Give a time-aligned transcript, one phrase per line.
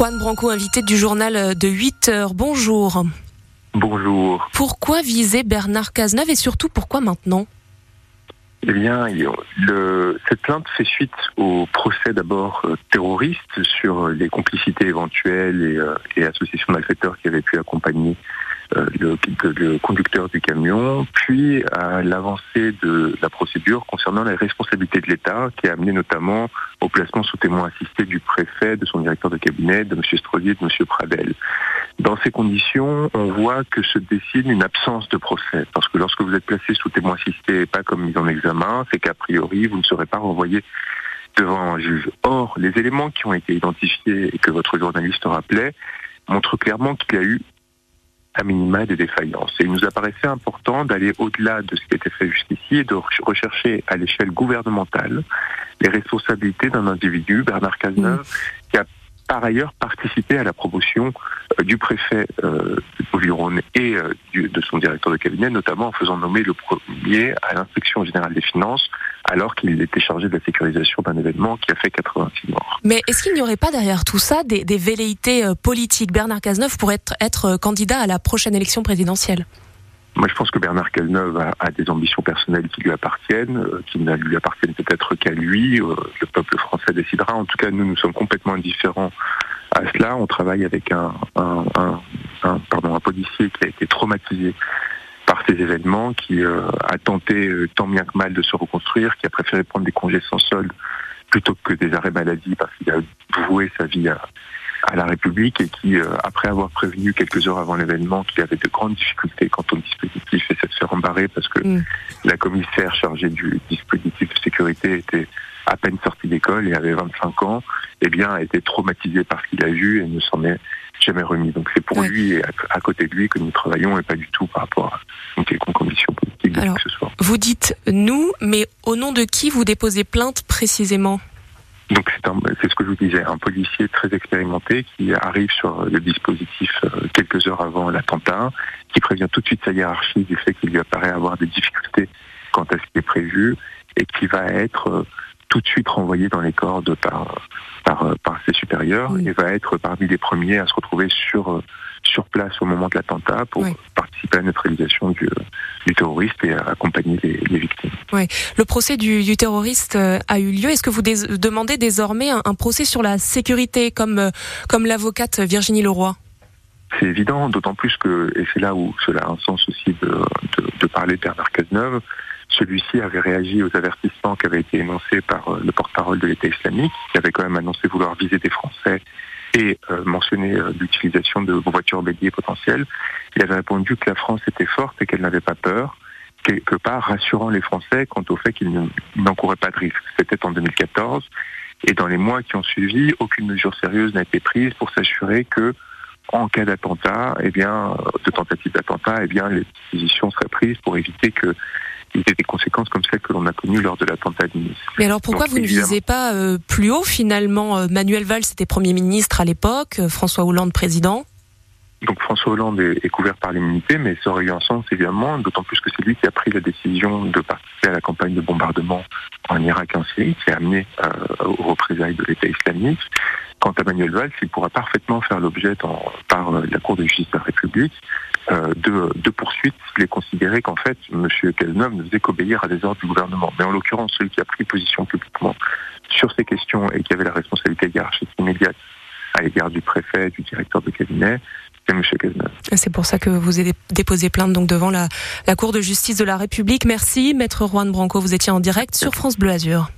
[0.00, 2.32] Juan Branco, invité du journal de 8 heures.
[2.32, 3.04] Bonjour.
[3.74, 4.48] Bonjour.
[4.54, 7.46] Pourquoi viser Bernard Cazeneuve et surtout pourquoi maintenant?
[8.62, 9.08] Eh bien,
[9.58, 15.76] le, cette plainte fait suite au procès d'abord euh, terroriste sur les complicités éventuelles et,
[15.76, 21.64] euh, et associations d'acteurs qui avaient pu accompagner euh, le, le, conducteur du camion, puis
[21.72, 26.48] à l'avancée de la procédure concernant les responsabilités de l'État, qui a amené notamment
[26.80, 30.02] au placement sous témoin assisté du préfet, de son directeur de cabinet, de M.
[30.18, 30.86] Strodier, de M.
[30.86, 31.34] Pradel.
[31.98, 36.22] Dans ces conditions, on voit que se dessine une absence de procès, parce que lorsque
[36.22, 39.66] vous êtes placé sous témoin assisté et pas comme mis en examen, c'est qu'a priori,
[39.66, 40.62] vous ne serez pas renvoyé
[41.36, 42.10] devant un juge.
[42.22, 45.74] Or, les éléments qui ont été identifiés et que votre journaliste rappelait
[46.28, 47.40] montrent clairement qu'il y a eu
[48.34, 49.54] à minima des défaillances.
[49.60, 52.94] Et il nous apparaissait important d'aller au-delà de ce qui était fait jusqu'ici et de
[53.22, 55.22] rechercher à l'échelle gouvernementale
[55.80, 58.28] les responsabilités d'un individu, Bernard Cazeneuve,
[58.70, 58.84] qui a
[59.26, 61.12] par ailleurs participé à la promotion
[61.58, 66.16] euh, du préfet euh, de et euh, de son directeur de cabinet, notamment en faisant
[66.16, 68.90] nommer le premier à l'inspection générale des finances,
[69.24, 72.80] alors qu'il était chargé de la sécurisation d'un événement qui a fait 86 morts.
[72.84, 76.12] Mais est-ce qu'il n'y aurait pas derrière tout ça des, des velléités euh, politiques?
[76.12, 79.46] Bernard Cazeneuve pourrait être, être candidat à la prochaine élection présidentielle
[80.16, 83.98] moi, je pense que Bernard Cazeneuve a, des ambitions personnelles qui lui appartiennent, euh, qui
[83.98, 85.80] ne lui appartiennent peut-être qu'à lui.
[85.80, 87.34] Euh, le peuple français décidera.
[87.34, 89.12] En tout cas, nous, nous sommes complètement indifférents
[89.70, 90.16] à cela.
[90.16, 91.64] On travaille avec un, un,
[92.42, 94.54] un, pardon, un policier qui a été traumatisé
[95.30, 99.26] par ces événements, qui euh, a tenté tant bien que mal de se reconstruire, qui
[99.26, 100.72] a préféré prendre des congés sans solde
[101.30, 102.96] plutôt que des arrêts maladie parce qu'il a
[103.46, 104.20] voué sa vie à,
[104.88, 108.56] à la République et qui, euh, après avoir prévenu quelques heures avant l'événement qu'il avait
[108.56, 111.84] de grandes difficultés quant au dispositif, et de se faire embarrer parce que mm.
[112.24, 115.28] la commissaire chargée du dispositif de sécurité était
[115.66, 117.62] à peine sortie d'école et avait 25 ans,
[118.00, 120.58] eh bien, a été traumatisé par ce qu'il a vu et ne s'en est
[121.02, 121.50] jamais remis.
[121.50, 124.28] Donc c'est pour lui et à, côté de lui que nous travaillons et pas du
[124.28, 125.00] tout par rapport à
[125.36, 127.10] une quelconque ambition politique Alors, que ce soit.
[127.18, 131.20] Vous dites nous, mais au nom de qui vous déposez plainte précisément
[131.90, 132.08] donc
[132.62, 136.70] c'est ce que je vous disais, un policier très expérimenté qui arrive sur le dispositif
[136.84, 138.52] euh, quelques heures avant l'attentat,
[138.94, 142.08] qui prévient tout de suite sa hiérarchie du fait qu'il lui apparaît avoir des difficultés
[142.52, 143.56] quant à ce qui est prévu
[143.96, 145.06] et qui va être euh,
[145.48, 147.48] tout de suite renvoyé dans les cordes par,
[147.84, 151.62] par, euh, par ses supérieurs et va être parmi les premiers à se retrouver sur
[152.02, 153.64] sur place au moment de l'attentat pour
[153.94, 155.28] participer à la neutralisation du,
[155.86, 157.90] du terroriste et à accompagner les, les victimes.
[158.12, 158.28] Ouais.
[158.56, 160.70] Le procès du, du, terroriste euh, a eu lieu.
[160.70, 164.30] Est-ce que vous demandez désormais un, un, procès sur la sécurité comme, euh,
[164.68, 166.16] comme l'avocate Virginie Leroy?
[166.98, 170.08] C'est évident, d'autant plus que, et c'est là où cela a un sens aussi de,
[170.08, 172.00] de, de parler de Bernard Cazeneuve,
[172.60, 176.48] celui-ci avait réagi aux avertissements qui avaient été énoncés par euh, le porte-parole de l'État
[176.48, 179.00] islamique, qui avait quand même annoncé vouloir viser des Français
[179.54, 182.86] et euh, mentionné euh, l'utilisation de voitures béliers potentielles.
[183.34, 185.96] Il avait répondu que la France était forte et qu'elle n'avait pas peur,
[186.44, 188.70] quelque part rassurant les Français quant au fait qu'ils
[189.16, 190.02] n'encouraient pas de risque.
[190.18, 191.24] C'était en 2014.
[191.88, 195.46] Et dans les mois qui ont suivi, aucune mesure sérieuse n'a été prise pour s'assurer
[195.46, 195.72] que,
[196.28, 200.98] en cas d'attentat, eh bien, de tentative d'attentat, eh bien, les dispositions seraient prises pour
[200.98, 201.54] éviter que
[202.14, 204.58] il y ait des conséquences comme celles que l'on a connues lors de l'attentat de
[204.58, 204.76] Nice.
[204.98, 208.66] Mais alors pourquoi vous ne visez pas euh, plus haut finalement euh, Manuel Valls était
[208.66, 211.24] Premier ministre à l'époque, euh, François Hollande président?
[212.02, 215.62] Donc François Hollande est, couvert par l'immunité, mais ça aurait eu un sens évidemment, d'autant
[215.62, 218.40] plus que c'est lui qui a pris la décision de participer à la campagne de
[218.40, 219.04] bombardement
[219.50, 223.00] en Irak et en Syrie, qui a amené euh, aux représailles de l'État islamique.
[223.58, 225.74] Quant à Manuel Valls, il pourra parfaitement faire l'objet
[226.28, 228.19] par la Cour de justice de la République euh,
[228.50, 231.28] de, de poursuites s'il est considéré qu'en fait, M.
[231.56, 233.52] Cazeneuve ne faisait qu'obéir à des ordres du gouvernement.
[233.58, 235.54] Mais en l'occurrence, celui qui a pris position publiquement
[236.08, 238.76] sur ces questions et qui avait la responsabilité hiérarchique immédiate
[239.34, 241.40] à l'égard du préfet, du directeur de cabinet,
[241.86, 242.02] c'est M.
[242.18, 242.50] Cazeneuve.
[242.74, 245.08] C'est pour ça que vous avez déposé plainte donc devant la,
[245.46, 246.84] la Cour de justice de la République.
[246.84, 248.20] Merci, Maître Juan Branco.
[248.20, 249.90] Vous étiez en direct sur France Bleu Azur.